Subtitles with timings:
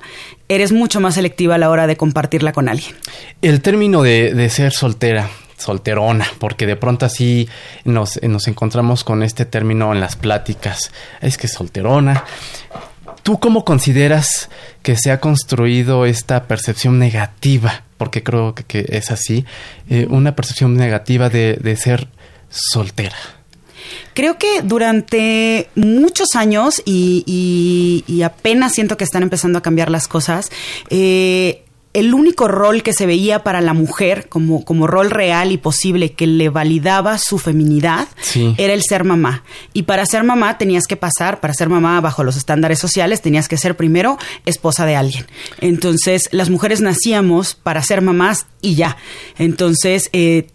[0.49, 2.95] eres mucho más selectiva a la hora de compartirla con alguien.
[3.41, 7.47] El término de, de ser soltera, solterona, porque de pronto así
[7.83, 10.91] nos, nos encontramos con este término en las pláticas.
[11.21, 12.23] Es que solterona.
[13.23, 14.49] ¿Tú cómo consideras
[14.83, 17.83] que se ha construido esta percepción negativa?
[17.97, 19.45] Porque creo que, es así,
[19.89, 22.09] eh, una percepción negativa de, de ser
[22.49, 23.15] soltera.
[24.13, 30.07] Creo que durante muchos años y, y, apenas siento que están empezando a cambiar las
[30.07, 30.49] cosas,
[30.89, 31.64] eh,
[31.95, 36.11] el único rol que se veía para la mujer como, como rol real y posible
[36.11, 38.09] que le validaba su feminidad
[38.57, 39.43] era el ser mamá.
[39.71, 43.47] Y para ser mamá tenías que pasar, para ser mamá bajo los estándares sociales, tenías
[43.47, 45.25] que ser primero esposa de alguien.
[45.61, 48.97] Entonces, las mujeres nacíamos para ser mamás y ya.
[49.37, 50.47] Entonces, eh,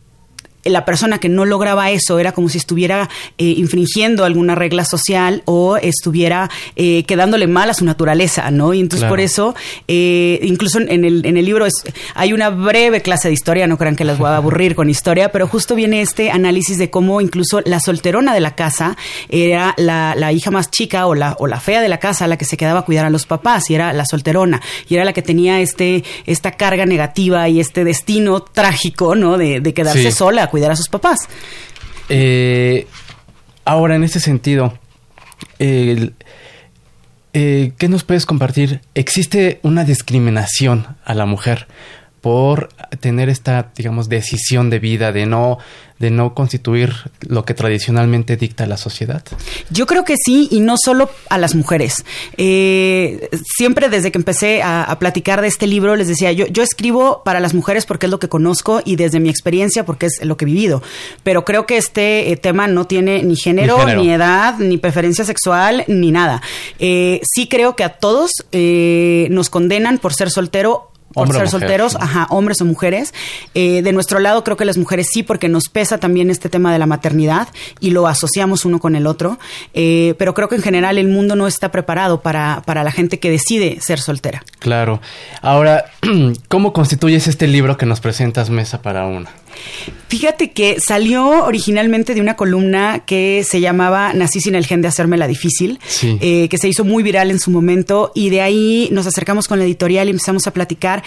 [0.65, 3.09] la persona que no lograba eso era como si estuviera
[3.39, 8.75] eh, infringiendo alguna regla social o estuviera eh, quedándole mal a su naturaleza, ¿no?
[8.75, 9.55] Y entonces por eso,
[9.89, 11.75] eh, incluso en el, en el libro es,
[12.15, 15.33] hay una breve clase de historia, no crean que las voy a aburrir con historia,
[15.33, 18.97] pero justo viene este análisis de cómo incluso la solterona de la casa
[19.29, 22.37] era la, la hija más chica o la, o la fea de la casa la
[22.37, 25.13] que se quedaba a cuidar a los papás y era la solterona y era la
[25.13, 29.39] que tenía este, esta carga negativa y este destino trágico, ¿no?
[29.39, 31.21] De, de quedarse sola cuidar a sus papás.
[32.09, 32.87] Eh,
[33.65, 34.79] ahora, en este sentido,
[35.59, 36.13] eh,
[37.33, 38.81] ¿qué nos puedes compartir?
[38.95, 41.69] ¿Existe una discriminación a la mujer
[42.21, 42.69] por
[43.01, 45.59] tener esta, digamos, decisión de vida de no
[46.01, 49.23] de no constituir lo que tradicionalmente dicta la sociedad?
[49.69, 52.07] Yo creo que sí, y no solo a las mujeres.
[52.39, 57.23] Eh, siempre desde que empecé a, platicar de este libro, les decía, yo, yo escribo
[57.23, 60.39] para las mujeres porque es lo que conozco y desde mi experiencia porque es lo
[60.39, 60.83] que he vivido.
[61.23, 65.85] Pero creo que este eh, tema no tiene ni género, ni, edad, ni preferencia sexual,
[65.87, 66.41] ni nada.
[66.79, 72.27] Eh, sí creo que a todos nos condenan por ser soltero por ser solteros, ajá,
[72.31, 73.13] hombres o mujeres.
[73.55, 76.73] Eh, de nuestro lado creo que las mujeres sí, porque nos pesa también este tema
[76.73, 77.49] de la maternidad
[77.81, 79.39] y lo asociamos uno con el otro.
[79.75, 83.19] Eh, pero creo que en general el mundo no está preparado para, para la gente
[83.19, 84.45] que decide ser soltera.
[84.59, 85.01] Claro.
[85.43, 85.87] Ahora,
[86.49, 89.31] ¿cómo constituyes este libro que nos presentas Mesa para una?
[90.09, 94.89] Fíjate que salió originalmente de una columna que se llamaba Nací sin el gen de
[94.89, 98.89] hacerme la difícil, eh, que se hizo muy viral en su momento y de ahí
[98.91, 101.05] nos acercamos con la editorial y empezamos a platicar.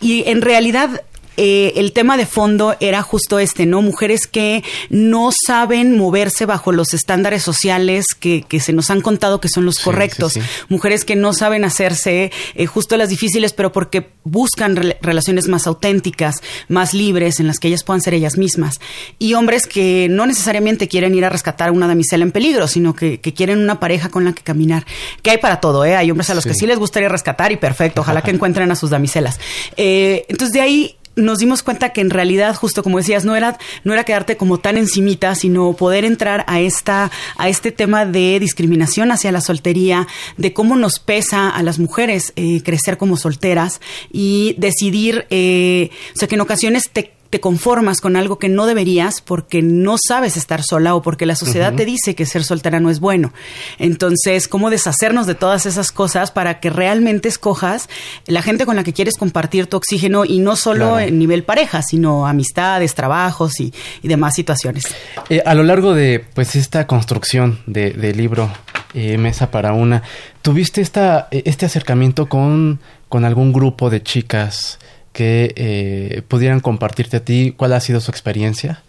[0.00, 1.02] Y en realidad
[1.36, 3.82] eh, el tema de fondo era justo este, ¿no?
[3.82, 9.40] Mujeres que no saben moverse bajo los estándares sociales que, que se nos han contado
[9.40, 10.38] que son los correctos.
[10.68, 16.36] Mujeres que no saben hacerse eh, justo las difíciles, pero porque buscan relaciones más auténticas,
[16.68, 18.80] más libres, en las que ellas puedan ser ellas mismas.
[19.18, 22.94] Y hombres que no necesariamente quieren ir a rescatar a una damisela en peligro, sino
[22.94, 24.84] que, quieren una pareja con la que caminar.
[25.22, 25.94] Que hay para todo, ¿eh?
[25.96, 28.74] Hay hombres a los que sí les gustaría rescatar y perfecto, ojalá que encuentren a
[28.74, 29.38] sus damiselas.
[29.76, 33.58] Eh, entonces de ahí nos dimos cuenta que en realidad, justo como decías, no era,
[33.84, 38.38] no era quedarte como tan encimita, sino poder entrar a esta, a este tema de
[38.40, 43.80] discriminación hacia la soltería, de cómo nos pesa a las mujeres eh, crecer como solteras
[44.12, 48.66] y decidir, eh, o sea, que en ocasiones te te conformas con algo que no
[48.66, 52.80] deberías porque no sabes estar sola o porque la sociedad te dice que ser soltera
[52.80, 53.32] no es bueno.
[53.78, 57.88] Entonces, ¿cómo deshacernos de todas esas cosas para que realmente escojas
[58.26, 61.82] la gente con la que quieres compartir tu oxígeno y no solo en nivel pareja,
[61.82, 63.72] sino amistades, trabajos y,
[64.02, 64.84] demás situaciones?
[65.28, 68.50] Eh, a lo largo de pues esta construcción del de libro
[68.92, 70.02] eh, Mesa para una,
[70.42, 74.79] ¿tuviste esta, este acercamiento con, con algún grupo de chicas?
[75.12, 78.82] Que eh, pudieran compartirte a ti cuál ha sido su experiencia.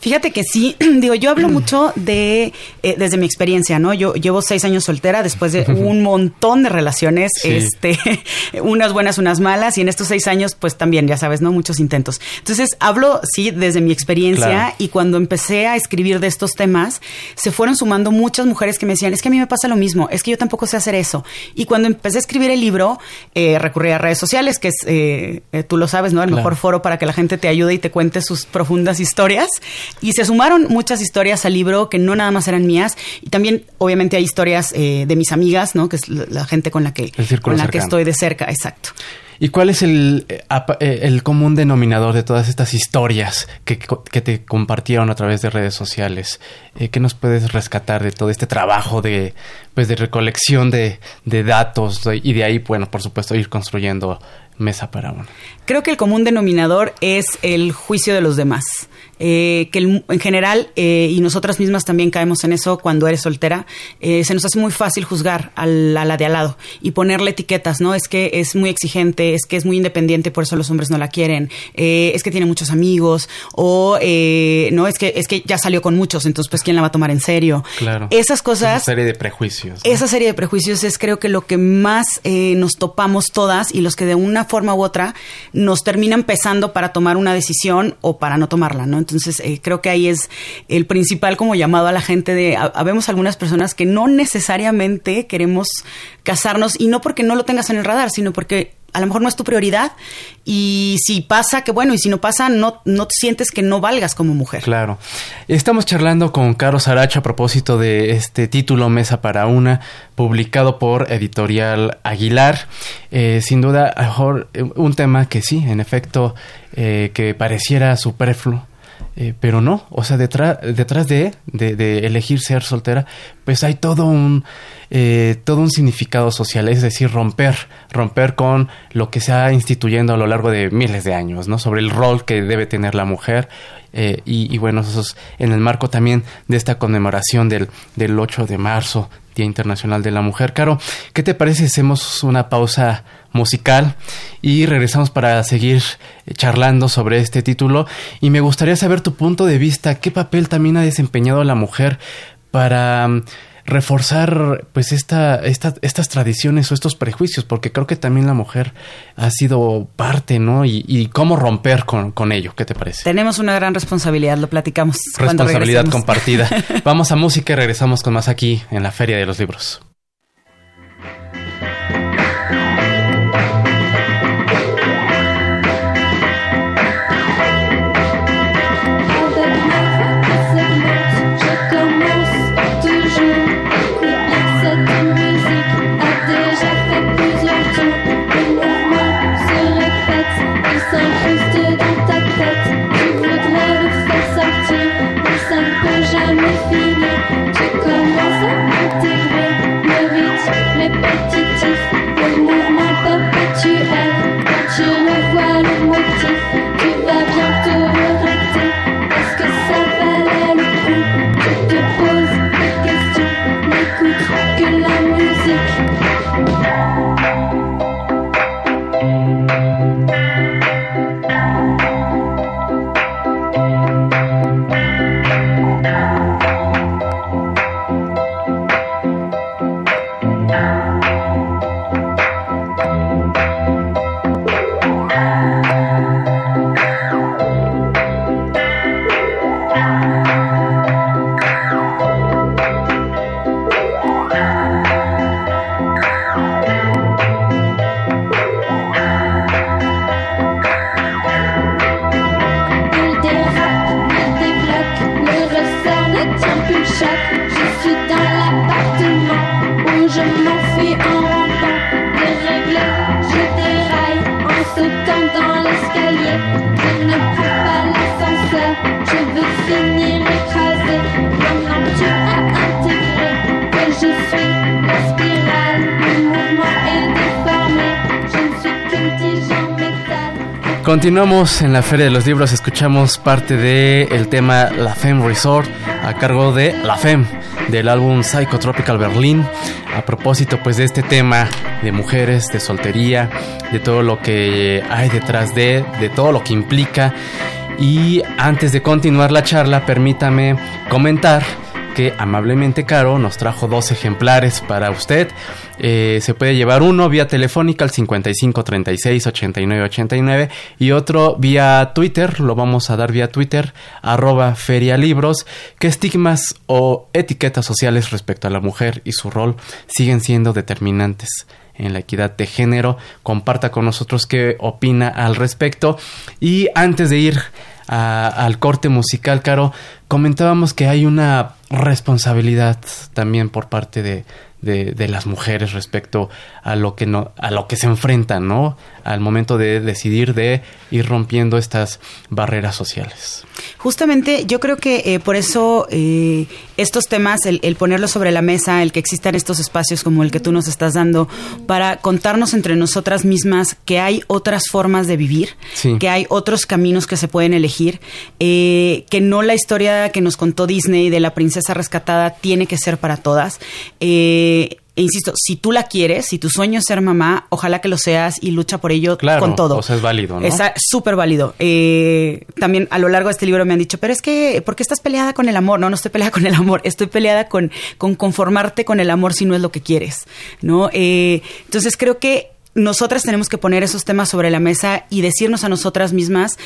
[0.00, 3.94] Fíjate que sí, digo, yo hablo mucho de, eh, desde mi experiencia, ¿no?
[3.94, 7.98] Yo llevo seis años soltera después de un montón de relaciones, este,
[8.62, 11.52] unas buenas, unas malas, y en estos seis años, pues también, ya sabes, ¿no?
[11.52, 12.20] Muchos intentos.
[12.38, 17.00] Entonces, hablo, sí, desde mi experiencia, y cuando empecé a escribir de estos temas,
[17.34, 19.76] se fueron sumando muchas mujeres que me decían, es que a mí me pasa lo
[19.76, 21.24] mismo, es que yo tampoco sé hacer eso.
[21.54, 22.98] Y cuando empecé a escribir el libro,
[23.34, 26.22] eh, recurrí a redes sociales, que es, eh, tú lo sabes, ¿no?
[26.22, 29.48] El mejor foro para que la gente te ayude y te cuente sus profundas historias.
[30.00, 32.96] Y se sumaron muchas historias al libro que no nada más eran mías.
[33.22, 35.88] Y también, obviamente, hay historias eh, de mis amigas, ¿no?
[35.88, 37.12] Que es la gente con la que,
[37.42, 38.90] con la que estoy de cerca, exacto.
[39.40, 40.42] ¿Y cuál es el, eh,
[40.80, 45.50] eh, el común denominador de todas estas historias que, que, te compartieron a través de
[45.50, 46.40] redes sociales?
[46.90, 49.34] ¿Qué nos puedes rescatar de todo este trabajo de,
[49.74, 54.18] pues, de recolección de, de datos y de ahí, bueno, por supuesto, ir construyendo
[54.58, 55.26] mesa para uno?
[55.64, 58.64] Creo que el común denominador es el juicio de los demás.
[59.18, 63.66] Eh, que en general, eh, y nosotras mismas también caemos en eso cuando eres soltera,
[64.00, 67.80] eh, se nos hace muy fácil juzgar a la, de al lado y ponerle etiquetas,
[67.80, 67.94] ¿no?
[67.94, 70.98] Es que es muy exigente, es que es muy independiente, por eso los hombres no
[70.98, 75.82] la quieren, es que tiene muchos amigos, o no, es que, es que ya salió
[75.82, 77.64] con muchos, entonces pues quién la va a tomar en serio.
[77.78, 78.08] Claro.
[78.10, 78.82] Esas cosas...
[78.82, 79.80] Esa serie de prejuicios.
[79.84, 83.96] Esa serie de prejuicios es creo que lo que más nos topamos todas y los
[83.96, 85.14] que de una forma u otra
[85.52, 88.98] nos terminan pesando para tomar una decisión o para no tomarla, ¿no?
[89.08, 90.30] Entonces, eh, creo que ahí es
[90.68, 95.68] el principal como llamado a la gente de, habemos algunas personas que no necesariamente queremos
[96.22, 99.22] casarnos y no porque no lo tengas en el radar, sino porque a lo mejor
[99.22, 99.92] no es tu prioridad
[100.44, 104.14] y si pasa, que bueno, y si no pasa, no, no sientes que no valgas
[104.14, 104.62] como mujer.
[104.62, 104.98] Claro.
[105.46, 109.80] Estamos charlando con Caro Saracho a propósito de este título Mesa para una,
[110.14, 112.66] publicado por Editorial Aguilar.
[113.10, 116.34] Eh, sin duda, mejor eh, un tema que sí, en efecto,
[116.74, 118.67] que pareciera superfluo
[119.20, 123.04] eh, pero no, o sea, detrás, detrás de, de, elegir ser soltera,
[123.44, 124.44] pues hay todo un,
[124.90, 127.56] eh, todo un significado social, es decir, romper,
[127.90, 131.58] romper con lo que se ha instituyendo a lo largo de miles de años, ¿no?
[131.58, 133.48] Sobre el rol que debe tener la mujer.
[133.92, 138.46] Eh, y, bueno, eso es en el marco también de esta conmemoración del, del 8
[138.46, 140.52] de marzo, Día Internacional de la Mujer.
[140.52, 140.78] Caro,
[141.12, 143.94] ¿qué te parece hacemos una pausa musical
[144.42, 145.82] y regresamos para seguir
[146.34, 147.86] charlando sobre este título?
[148.20, 151.98] Y me gustaría saber tu punto de vista, ¿qué papel también ha desempeñado la mujer
[152.50, 153.08] para
[153.68, 158.72] reforzar pues esta, estas tradiciones o estos prejuicios, porque creo que también la mujer
[159.16, 160.64] ha sido parte, ¿no?
[160.64, 163.04] Y, cómo romper con, con, ello, ¿qué te parece?
[163.04, 164.98] Tenemos una gran responsabilidad, lo platicamos.
[165.16, 166.48] Responsabilidad compartida.
[166.84, 169.80] Vamos a música y regresamos con más aquí en la Feria de los Libros.
[200.90, 201.27] Thank you.
[280.88, 285.68] Continuamos en la Feria de los Libros, escuchamos parte del el tema La Femme Resort
[286.02, 287.26] a cargo de La Femme
[287.68, 289.44] del álbum Psychotropical Berlin.
[289.94, 291.46] A propósito pues de este tema
[291.82, 293.28] de mujeres, de soltería,
[293.70, 297.12] de todo lo que hay detrás de, de todo lo que implica.
[297.78, 300.56] Y antes de continuar la charla, permítame
[300.88, 301.42] comentar
[301.94, 305.28] que amablemente Caro nos trajo dos ejemplares para usted.
[305.78, 311.92] Eh, se puede llevar uno vía telefónica al 55 36 89 89 y otro vía
[311.94, 315.46] Twitter, lo vamos a dar vía Twitter, arroba ferialibros,
[315.78, 319.56] que estigmas o etiquetas sociales respecto a la mujer y su rol
[319.86, 321.46] siguen siendo determinantes
[321.78, 322.98] en la equidad de género.
[323.22, 325.96] Comparta con nosotros qué opina al respecto.
[326.40, 327.40] Y antes de ir
[327.86, 329.72] al corte musical, Caro,
[330.08, 332.78] comentábamos que hay una responsabilidad
[333.14, 334.24] también por parte de,
[334.60, 336.28] de, las mujeres respecto
[336.62, 338.76] a lo que no a lo que se enfrentan no
[339.08, 340.60] al momento de decidir de
[340.90, 341.98] ir rompiendo estas
[342.28, 343.44] barreras sociales.
[343.78, 346.46] Justamente yo creo que eh, por eso eh,
[346.76, 350.40] estos temas el, ponerlos sobre la mesa el que existan estos espacios como el que
[350.40, 351.26] tú nos estás dando
[351.66, 355.56] para contarnos entre nosotras mismas que hay otras formas de vivir
[355.98, 358.00] que hay otros caminos que se pueden elegir
[358.40, 362.76] eh, que no la historia que nos contó Disney de la princesa rescatada tiene que
[362.76, 363.60] ser para todas
[364.98, 367.96] e insisto, si tú la quieres, si tu sueño es ser mamá, ojalá que lo
[367.96, 369.76] seas y lucha por ello con todo.
[369.76, 370.44] O sea, es válido, ¿no?
[370.44, 371.54] Es súper válido.
[371.60, 374.74] Eh, también a lo largo de este libro me han dicho, pero es que, ¿por
[374.74, 375.78] qué estás peleada con el amor?
[375.78, 379.34] No, no estoy peleada con el amor, estoy peleada con, con conformarte con el amor
[379.34, 380.26] si no es lo que quieres,
[380.62, 380.90] ¿no?
[380.92, 385.62] Eh, entonces creo que nosotras tenemos que poner esos temas sobre la mesa y decirnos
[385.62, 386.58] a nosotras mismas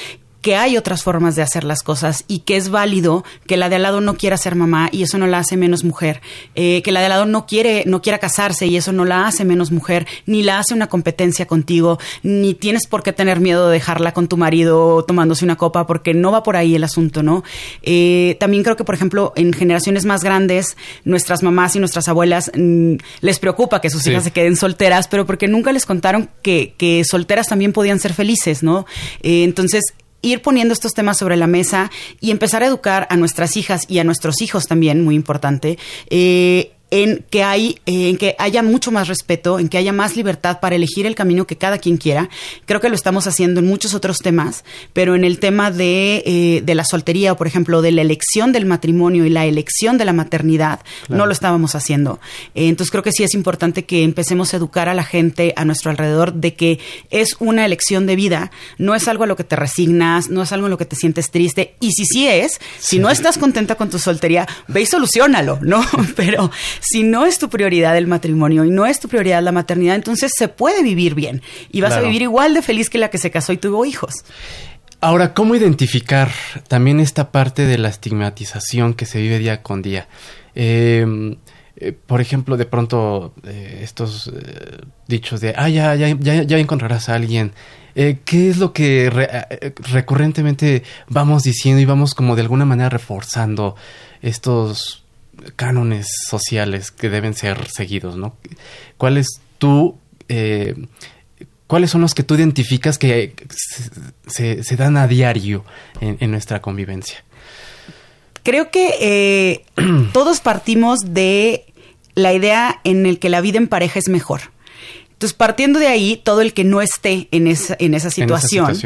[0.42, 3.76] que hay otras formas de hacer las cosas y que es válido que la de
[3.76, 6.20] al lado no quiera ser mamá y eso no la hace menos mujer,
[6.54, 9.26] eh, que la de al lado no quiere, no quiera casarse y eso no la
[9.26, 13.68] hace menos mujer, ni la hace una competencia contigo, ni tienes por qué tener miedo
[13.68, 17.22] de dejarla con tu marido tomándose una copa porque no va por ahí el asunto,
[17.22, 17.44] ¿no?
[17.82, 22.50] Eh, también creo que, por ejemplo, en generaciones más grandes, nuestras mamás y nuestras abuelas
[22.54, 26.74] mm, les preocupa que sus hijas se queden solteras, pero porque nunca les contaron que,
[26.76, 28.86] que solteras también podían ser felices, ¿no?
[29.22, 33.56] Eh, entonces, ir poniendo estos temas sobre la mesa y empezar a educar a nuestras
[33.56, 38.36] hijas y a nuestros hijos también, muy importante, eh, en que hay eh, en que
[38.38, 41.78] haya mucho más respeto, en que haya más libertad para elegir el camino que cada
[41.78, 42.28] quien quiera.
[42.66, 46.62] Creo que lo estamos haciendo en muchos otros temas, pero en el tema de, eh,
[46.62, 50.04] de la soltería o, por ejemplo, de la elección del matrimonio y la elección de
[50.04, 52.20] la maternidad, no lo estábamos haciendo.
[52.54, 55.64] Eh, entonces creo que sí es importante que empecemos a educar a la gente a
[55.64, 56.78] nuestro alrededor de que
[57.08, 60.52] es una elección de vida, no es algo a lo que te resignas, no es
[60.52, 61.74] algo en lo que te sientes triste.
[61.80, 65.82] Y si sí es, si no estás contenta con tu soltería, ve y solucionalo, ¿no?
[66.16, 66.50] pero
[66.82, 70.32] si no es tu prioridad el matrimonio y no es tu prioridad la maternidad, entonces
[70.36, 71.40] se puede vivir bien
[71.70, 74.14] y vas a vivir igual de feliz que la que se casó y tuvo hijos.
[75.00, 76.30] Ahora, ¿cómo identificar
[76.68, 80.08] también esta parte de la estigmatización que se vive día con día?
[80.54, 81.36] Em,
[81.76, 86.58] eh, por ejemplo, de pronto eh, estos eh, dichos de, ah, ya, ya, ya, ya
[86.58, 87.52] encontrarás a alguien.
[87.94, 89.10] ¿Qué es lo que
[89.92, 93.76] recurrentemente vamos diciendo y vamos como de alguna manera reforzando
[94.22, 95.01] estos
[95.56, 98.36] cánones sociales que deben ser seguidos, ¿no?
[98.96, 99.26] ¿Cuáles
[99.58, 100.74] tú, eh,
[101.66, 103.34] cuáles son los que tú identificas que
[104.26, 105.64] se, dan a diario
[106.00, 107.24] en, nuestra convivencia?
[108.42, 109.64] Creo que eh,
[110.12, 111.66] todos partimos de
[112.14, 114.51] la idea en el que la vida en pareja es mejor.
[115.22, 118.76] Entonces, partiendo de ahí, todo el que no esté en esa, en esa situación,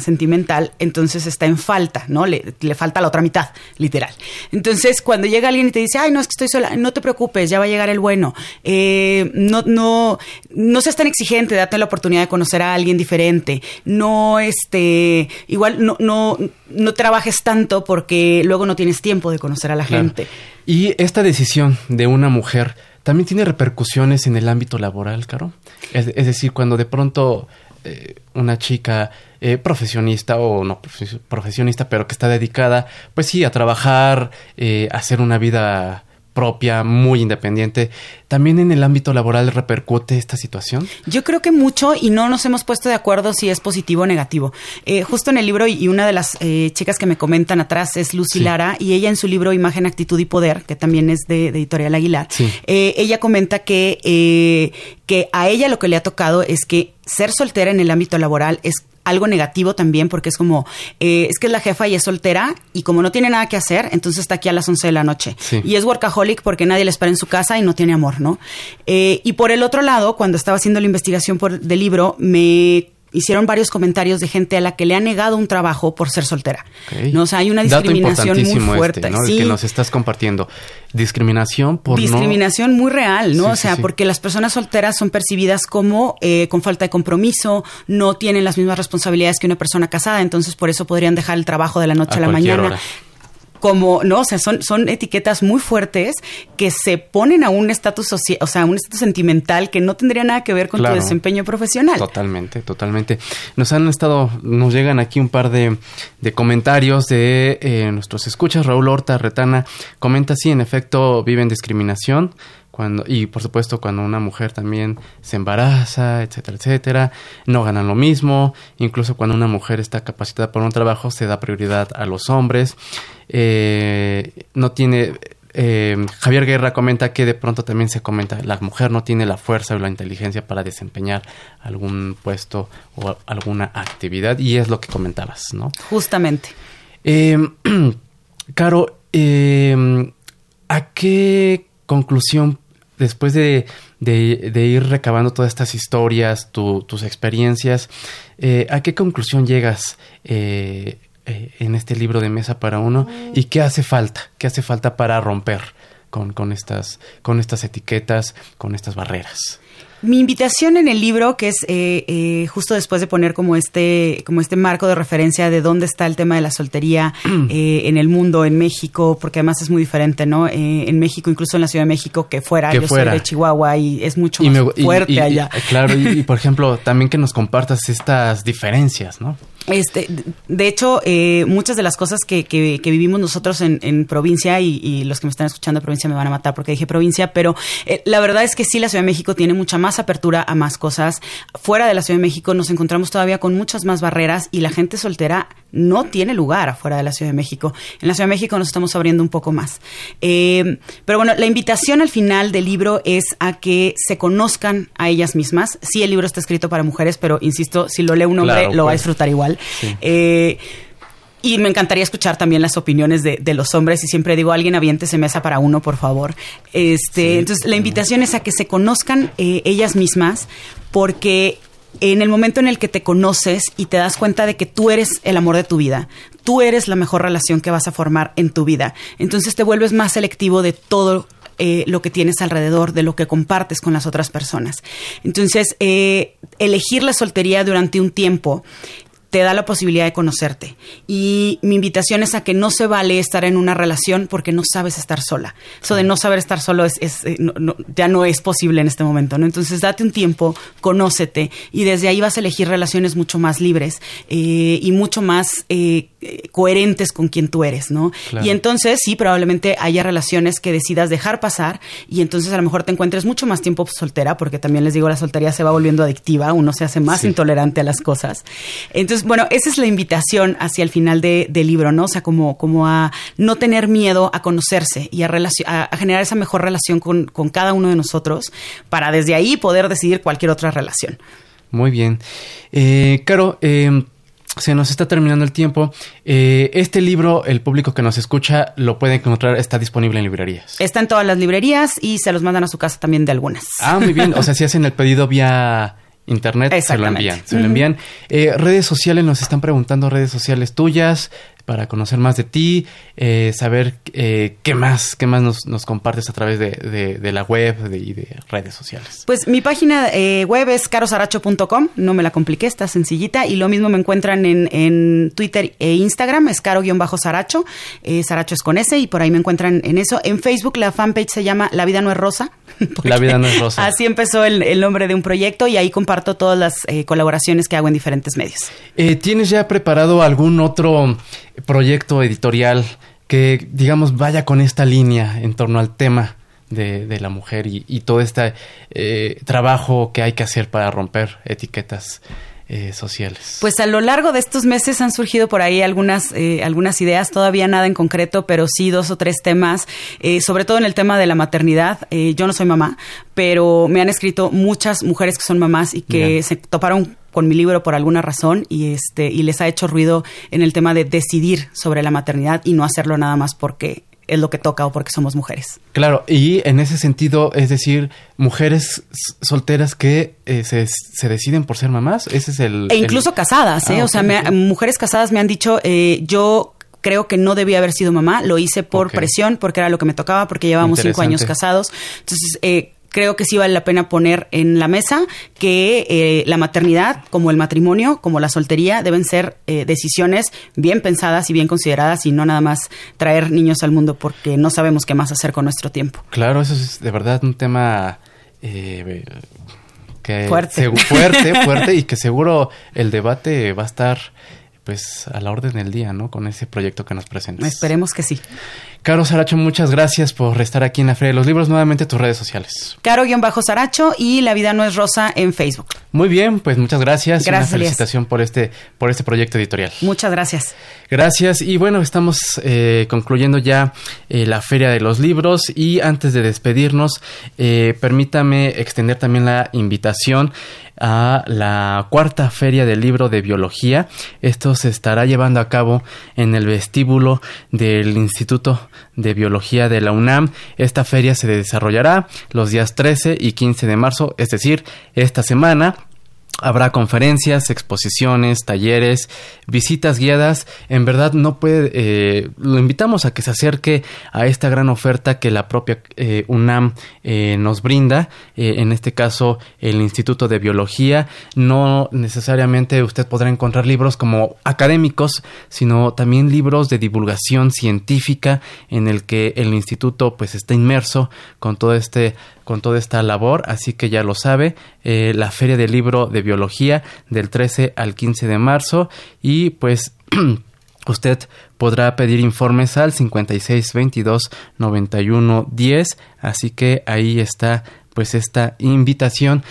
[0.00, 2.26] sentimental, entonces está en falta, ¿no?
[2.26, 2.42] Le,
[2.74, 4.12] falta la otra mitad, literal.
[4.50, 7.00] Entonces, cuando llega alguien y te dice, ay, no, es que estoy sola, no te
[7.00, 8.34] preocupes, ya va a llegar el bueno.
[8.64, 10.18] Eh, no, no,
[10.50, 13.62] no seas tan exigente, date la oportunidad de conocer a alguien diferente.
[13.84, 16.36] No, este, igual, no, no,
[16.70, 20.26] no trabajes tanto porque luego no tienes tiempo de conocer a la gente.
[20.66, 22.74] Y esta decisión de una mujer
[23.04, 25.52] también tiene repercusiones en el ámbito laboral, Caro.
[25.92, 27.46] Es, decir, cuando de pronto
[27.84, 29.10] eh, una chica
[29.42, 30.80] eh, profesionista o no
[31.28, 36.84] profesionista, pero que está dedicada, pues sí, a trabajar, eh, a hacer una vida propia,
[36.84, 37.90] muy independiente.
[38.28, 40.86] ¿También en el ámbito laboral repercute esta situación?
[41.06, 44.06] Yo creo que mucho y no nos hemos puesto de acuerdo si es positivo o
[44.06, 44.52] negativo.
[44.84, 47.96] Eh, justo en el libro, y una de las eh, chicas que me comentan atrás
[47.96, 51.20] es Lucy Lara, y ella en su libro Imagen, Actitud y Poder, que también es
[51.28, 52.28] de, Editorial Aguilar,
[52.66, 54.72] eh, ella comenta que,
[55.06, 58.18] que a ella lo que le ha tocado es que ser soltera en el ámbito
[58.18, 60.66] laboral es algo negativo también, porque es como,
[61.00, 63.56] eh, es que es la jefa y es soltera, y como no tiene nada que
[63.56, 65.36] hacer, entonces está aquí a las 11 de la noche.
[65.62, 68.38] Y es workaholic porque nadie le espera en su casa y no tiene amor, ¿no?
[68.86, 72.93] Eh, y por el otro lado, cuando estaba haciendo la investigación por, del libro, me
[73.14, 76.24] hicieron varios comentarios de gente a la que le ha negado un trabajo por ser
[76.24, 76.66] soltera.
[77.12, 77.22] ¿no?
[77.22, 79.10] O sea, hay una discriminación muy este, fuerte.
[79.10, 79.24] ¿no?
[79.24, 80.48] El que nos estás compartiendo.
[80.92, 83.48] Discriminación por Discriminación muy real, ¿no?
[83.48, 88.14] o sea, porque las personas solteras son percibidas como eh, con falta de compromiso, no
[88.14, 91.80] tienen las mismas responsabilidades que una persona casada, entonces por eso podrían dejar el trabajo
[91.80, 92.78] de la noche a, la mañana
[93.64, 96.16] como, no, o sea, son, son etiquetas muy fuertes
[96.58, 100.22] que se ponen a un estatus social, o sea, un estatus sentimental que no tendría
[100.22, 101.96] nada que ver con tu desempeño profesional.
[101.96, 103.18] Totalmente, totalmente.
[103.56, 105.78] Nos han estado, nos llegan aquí un par de,
[106.20, 108.66] de comentarios de eh, nuestros escuchas.
[108.66, 109.64] Raúl Horta Retana
[109.98, 112.34] comenta, sí, en efecto, viven discriminación
[112.74, 117.12] cuando y por supuesto cuando una mujer también se embaraza, etcétera, etcétera,
[117.46, 121.38] no ganan lo mismo, incluso cuando una mujer está capacitada para un trabajo se da
[121.38, 122.76] prioridad a los hombres,
[123.28, 125.12] eh, no tiene
[125.56, 129.36] eh, Javier Guerra comenta que de pronto también se comenta la mujer no tiene la
[129.36, 131.22] fuerza o la inteligencia para desempeñar
[131.60, 135.70] algún puesto o alguna actividad y es lo que comentabas, ¿no?
[135.90, 136.48] Justamente.
[137.04, 137.38] Eh,
[138.54, 140.12] Caro, eh,
[140.68, 142.58] ¿a qué conclusión
[143.04, 143.66] después de,
[144.00, 147.90] de, ir recabando todas estas historias, tus experiencias,
[148.38, 153.44] eh, ¿a qué conclusión llegas eh, eh, en este libro de Mesa para Uno y
[153.44, 154.30] qué hace falta?
[154.38, 155.60] ¿Qué hace falta para romper
[156.08, 159.60] con, con, estas, con estas etiquetas, con estas barreras?
[160.04, 164.22] Mi invitación en el libro, que es eh, eh, justo después de poner como este,
[164.26, 167.14] como este marco de referencia de dónde está el tema de la soltería
[167.48, 170.46] eh, en el mundo, en México, porque además es muy diferente, ¿no?
[170.46, 174.04] en México, incluso en la Ciudad de México, que fuera, yo soy de Chihuahua y
[174.04, 175.48] es mucho más fuerte allá.
[175.68, 179.36] claro, y, por ejemplo, también que nos compartas estas diferencias, ¿no?
[179.66, 180.06] Este,
[180.46, 185.20] de hecho, eh, muchas de las cosas que, que, vivimos nosotros en, provincia, y, los
[185.20, 187.56] que me están escuchando de provincia me van a matar porque dije provincia, pero
[188.04, 190.78] la verdad es que sí, la Ciudad de México tiene mucha más apertura a más
[190.78, 191.20] cosas.
[191.60, 194.70] Fuera de la Ciudad de México nos encontramos todavía con muchas más barreras y la
[194.70, 197.74] gente soltera no tiene lugar afuera de la Ciudad de México.
[198.00, 199.80] En la Ciudad de México nos estamos abriendo un poco más.
[200.20, 205.08] Eh, pero bueno, la invitación al final del libro es a que se conozcan a
[205.08, 205.78] ellas mismas.
[205.82, 208.84] Sí, el libro está escrito para mujeres, pero insisto, si lo lee un hombre, lo
[208.84, 209.00] va a pues.
[209.00, 209.58] disfrutar igual.
[210.00, 210.58] Eh,
[211.44, 214.02] y me encantaría escuchar también las opiniones de, los hombres.
[214.02, 216.34] Y siempre digo, alguien se mesa para uno, por favor.
[216.72, 220.48] Este, entonces, la invitación es a que se conozcan eh, ellas mismas,
[220.90, 221.58] porque
[222.00, 224.90] en el momento en el que te conoces y te das cuenta de que tú
[224.90, 226.08] eres el amor de tu vida,
[226.44, 229.92] tú eres la mejor relación que vas a formar en tu vida, entonces te vuelves
[229.92, 231.28] más selectivo de todo
[231.58, 234.82] eh, lo que tienes alrededor, de lo que compartes con las otras personas.
[235.22, 238.64] Entonces, elegir la soltería durante un tiempo
[239.34, 240.76] te da la posibilidad de conocerte.
[241.08, 244.62] Y mi invitación es a que no se vale estar en una relación porque no
[244.64, 245.56] sabes estar sola.
[245.82, 247.36] Eso de no saber estar solo es, eh,
[247.96, 249.44] ya no es posible en este momento, ¿no?
[249.44, 254.00] Entonces date un tiempo, conócete y desde ahí vas a elegir relaciones mucho más libres
[254.28, 256.10] eh, y mucho más eh,
[256.52, 258.12] coherentes con quien tú eres, ¿no?
[258.42, 262.82] Y entonces sí, probablemente haya relaciones que decidas dejar pasar y entonces a lo mejor
[262.82, 266.02] te encuentres mucho más tiempo soltera porque también les digo, la soltería se va volviendo
[266.02, 268.44] adictiva, uno se hace más intolerante a las cosas.
[268.92, 272.04] Entonces, bueno, esa es la invitación hacia el final del libro, ¿no?
[272.04, 275.30] O sea, como, como a no tener miedo a conocerse y a,
[275.66, 278.52] a, generar esa mejor relación con, cada uno de nosotros
[278.88, 281.18] para desde ahí poder decidir cualquier otra relación.
[281.70, 282.18] Muy bien.
[282.72, 284.04] Eh, Caro, eh,
[284.56, 285.92] se nos está terminando el tiempo.
[286.24, 290.80] Eh, este libro, el público que nos escucha lo puede encontrar, está disponible en librerías.
[290.80, 293.64] Está en todas las librerías y se los mandan a su casa también de algunas.
[293.80, 294.34] Ah, muy bien.
[294.34, 297.42] O sea, si hacen el pedido vía internet, se lo envían.
[297.44, 297.96] Se lo envían.
[298.28, 301.30] Eh, redes sociales, nos están preguntando redes sociales tuyas
[301.64, 306.28] para conocer más de ti, eh, saber eh, qué más, qué más nos, nos compartes
[306.28, 309.24] a través de, de, la web y de redes sociales.
[309.26, 313.68] Pues mi página eh, web es carosaracho.com, no me la compliqué, está sencillita, y lo
[313.68, 317.64] mismo me encuentran en, en Twitter e Instagram, es caro-saracho,
[318.24, 320.20] Saracho es con S, y por ahí me encuentran en eso.
[320.22, 322.50] En Facebook la fanpage se llama La Vida No es Rosa.
[323.04, 323.86] La Vida No es Rosa.
[323.86, 326.74] Así empezó el, el, nombre de un proyecto y ahí comparto todas las
[327.06, 328.70] colaboraciones que hago en diferentes medios.
[329.22, 331.16] ¿Tienes ya preparado algún otro
[331.66, 332.84] proyecto editorial
[333.26, 336.36] que, digamos, vaya con esta línea en torno al tema
[336.70, 338.54] de, la mujer y, todo este
[338.90, 342.20] eh, trabajo que hay que hacer para romper etiquetas
[342.68, 343.58] eh, sociales.
[343.60, 347.30] Pues a lo largo de estos meses han surgido por ahí algunas, eh, algunas ideas,
[347.30, 349.86] todavía nada en concreto, pero sí dos o tres temas,
[350.40, 352.08] sobre todo en el tema de la maternidad.
[352.10, 352.98] yo no soy mamá,
[353.34, 357.54] pero me han escrito muchas mujeres que son mamás y que se toparon con mi
[357.54, 361.04] libro por alguna razón y este y les ha hecho ruido en el tema de
[361.04, 364.92] decidir sobre la maternidad y no hacerlo nada más porque es lo que toca o
[364.92, 365.80] porque somos mujeres.
[365.92, 369.02] Claro, y en ese sentido, es decir, mujeres
[369.42, 372.88] solteras que eh, se, se, deciden por ser mamás, ese es el...
[372.90, 374.00] E incluso casadas, ¿eh?
[374.00, 377.92] Ah, o sea, mujeres casadas me han dicho, eh, yo creo que no debía haber
[377.92, 381.20] sido mamá, lo hice por presión, porque era lo que me tocaba, porque llevábamos cinco
[381.20, 381.92] años casados.
[382.20, 385.22] Entonces, eh, creo que sí vale la pena poner en la mesa
[385.56, 391.00] que eh, la maternidad, como el matrimonio, como la soltería, deben ser eh, decisiones bien
[391.00, 395.06] pensadas y bien consideradas y no nada más traer niños al mundo porque no sabemos
[395.06, 396.24] qué más hacer con nuestro tiempo.
[396.30, 398.18] Claro, eso es de verdad un tema...
[398.62, 399.24] Eh,
[400.20, 400.90] que fuerte.
[400.90, 404.18] fuerte, fuerte y que seguro el debate va a estar
[404.84, 406.30] pues a la orden del día, ¿no?
[406.30, 407.66] Con ese proyecto que nos presentas.
[407.66, 408.40] Esperemos que sí.
[409.02, 411.68] Caro Saracho, muchas gracias por estar aquí en la Feria de los Libros.
[411.68, 412.96] Nuevamente tus redes sociales.
[413.02, 415.88] Caro-Saracho y La Vida No es Rosa en Facebook.
[416.12, 417.44] Muy bien, pues muchas gracias.
[417.44, 417.70] Gracias.
[417.70, 419.92] una felicitación por este, por este proyecto editorial.
[420.00, 420.74] Muchas gracias.
[421.10, 421.60] Gracias.
[421.60, 423.92] Y bueno, estamos eh, concluyendo ya
[424.28, 425.70] eh, la Feria de los Libros.
[425.74, 427.20] Y antes de despedirnos,
[427.58, 430.52] eh, permítame extender también la invitación
[431.00, 434.08] a la cuarta feria del libro de biología.
[434.40, 436.02] Esto se estará llevando a cabo
[436.36, 440.50] en el vestíbulo del Instituto de Biología de la UNAM.
[440.76, 445.96] Esta feria se desarrollará los días 13 y 15 de marzo, es decir, esta semana.
[446.62, 449.28] Habrá conferencias, exposiciones, talleres,
[449.66, 450.68] visitas guiadas.
[450.88, 455.40] En verdad no puede, eh, lo invitamos a que se acerque a esta gran oferta
[455.40, 458.28] que la propia eh, UNAM eh, nos brinda.
[458.56, 461.26] en este caso, el Instituto de Biología.
[461.56, 469.08] No necesariamente usted podrá encontrar libros como académicos, sino también libros de divulgación científica en
[469.08, 473.92] el que el instituto pues está inmerso con todo este con toda esta labor, así
[473.92, 474.74] que ya lo sabe,
[475.04, 479.08] eh, la Feria del Libro de Biología del 13 al 15 de marzo
[479.40, 480.16] y pues
[481.06, 481.38] usted
[481.78, 489.64] podrá pedir informes al 56 22 91 10, así que ahí está pues esta invitación.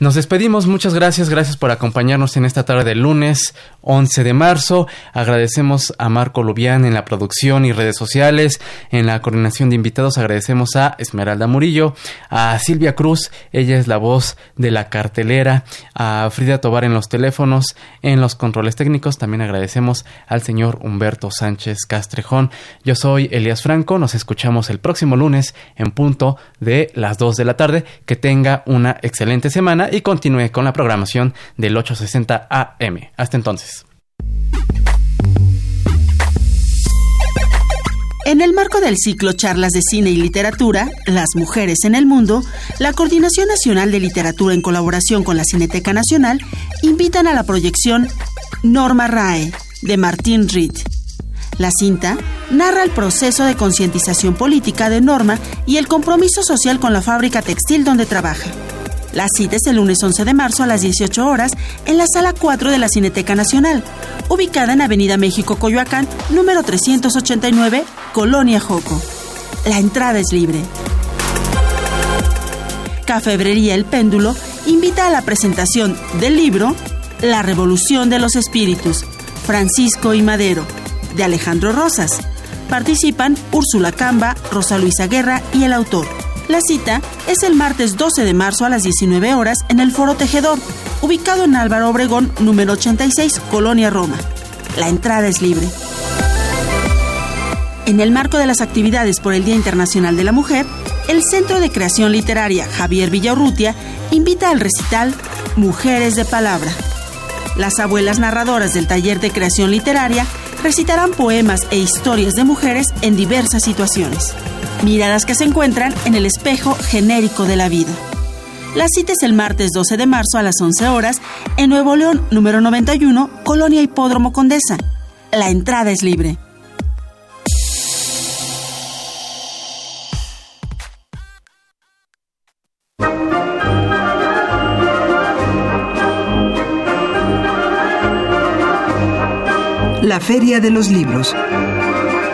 [0.00, 4.86] Nos despedimos, muchas gracias, gracias por acompañarnos en esta tarde de lunes 11 de marzo.
[5.12, 8.60] Agradecemos a Marco Lubián en la producción y redes sociales,
[8.92, 11.96] en la coordinación de invitados agradecemos a Esmeralda Murillo,
[12.30, 17.08] a Silvia Cruz, ella es la voz de la cartelera, a Frida Tobar en los
[17.08, 22.52] teléfonos, en los controles técnicos, también agradecemos al señor Humberto Sánchez Castrejón.
[22.84, 27.44] Yo soy Elias Franco, nos escuchamos el próximo lunes en punto de las 2 de
[27.44, 27.84] la tarde.
[28.06, 33.00] Que tenga una excelente semana y continúe con la programación del 860 AM.
[33.16, 33.84] Hasta entonces.
[38.28, 42.42] En el marco del ciclo Charlas de Cine y Literatura, Las Mujeres en el Mundo,
[42.78, 46.38] la Coordinación Nacional de Literatura en colaboración con la Cineteca Nacional
[46.82, 48.06] invitan a la proyección
[48.62, 50.72] Norma Rae, de Martín Reed.
[51.56, 52.18] La cinta
[52.50, 57.40] narra el proceso de concientización política de Norma y el compromiso social con la fábrica
[57.40, 58.50] textil donde trabaja.
[59.18, 61.50] La cita es el lunes 11 de marzo a las 18 horas
[61.86, 63.82] en la sala 4 de la Cineteca Nacional,
[64.28, 69.02] ubicada en Avenida México Coyoacán, número 389, Colonia Joco.
[69.66, 70.60] La entrada es libre.
[73.06, 76.76] Cafebrería El Péndulo invita a la presentación del libro
[77.20, 79.04] La Revolución de los Espíritus,
[79.44, 80.64] Francisco y Madero,
[81.16, 82.20] de Alejandro Rosas.
[82.70, 86.06] Participan Úrsula Camba, Rosa Luisa Guerra y el autor.
[86.48, 90.14] La cita es el martes 12 de marzo a las 19 horas en el Foro
[90.14, 90.58] Tejedor,
[91.02, 94.16] ubicado en Álvaro Obregón, número 86, Colonia Roma.
[94.78, 95.68] La entrada es libre.
[97.84, 100.64] En el marco de las actividades por el Día Internacional de la Mujer,
[101.08, 103.74] el Centro de Creación Literaria Javier Villaurrutia
[104.10, 105.14] invita al recital
[105.56, 106.72] Mujeres de Palabra.
[107.58, 110.24] Las abuelas narradoras del taller de creación literaria
[110.62, 114.34] recitarán poemas e historias de mujeres en diversas situaciones
[114.82, 117.92] miradas que se encuentran en el espejo genérico de la vida.
[118.74, 121.20] La cita es el martes 12 de marzo a las 11 horas
[121.56, 124.76] en Nuevo León, número 91, Colonia Hipódromo Condesa.
[125.32, 126.38] La entrada es libre.
[140.02, 141.34] La Feria de los Libros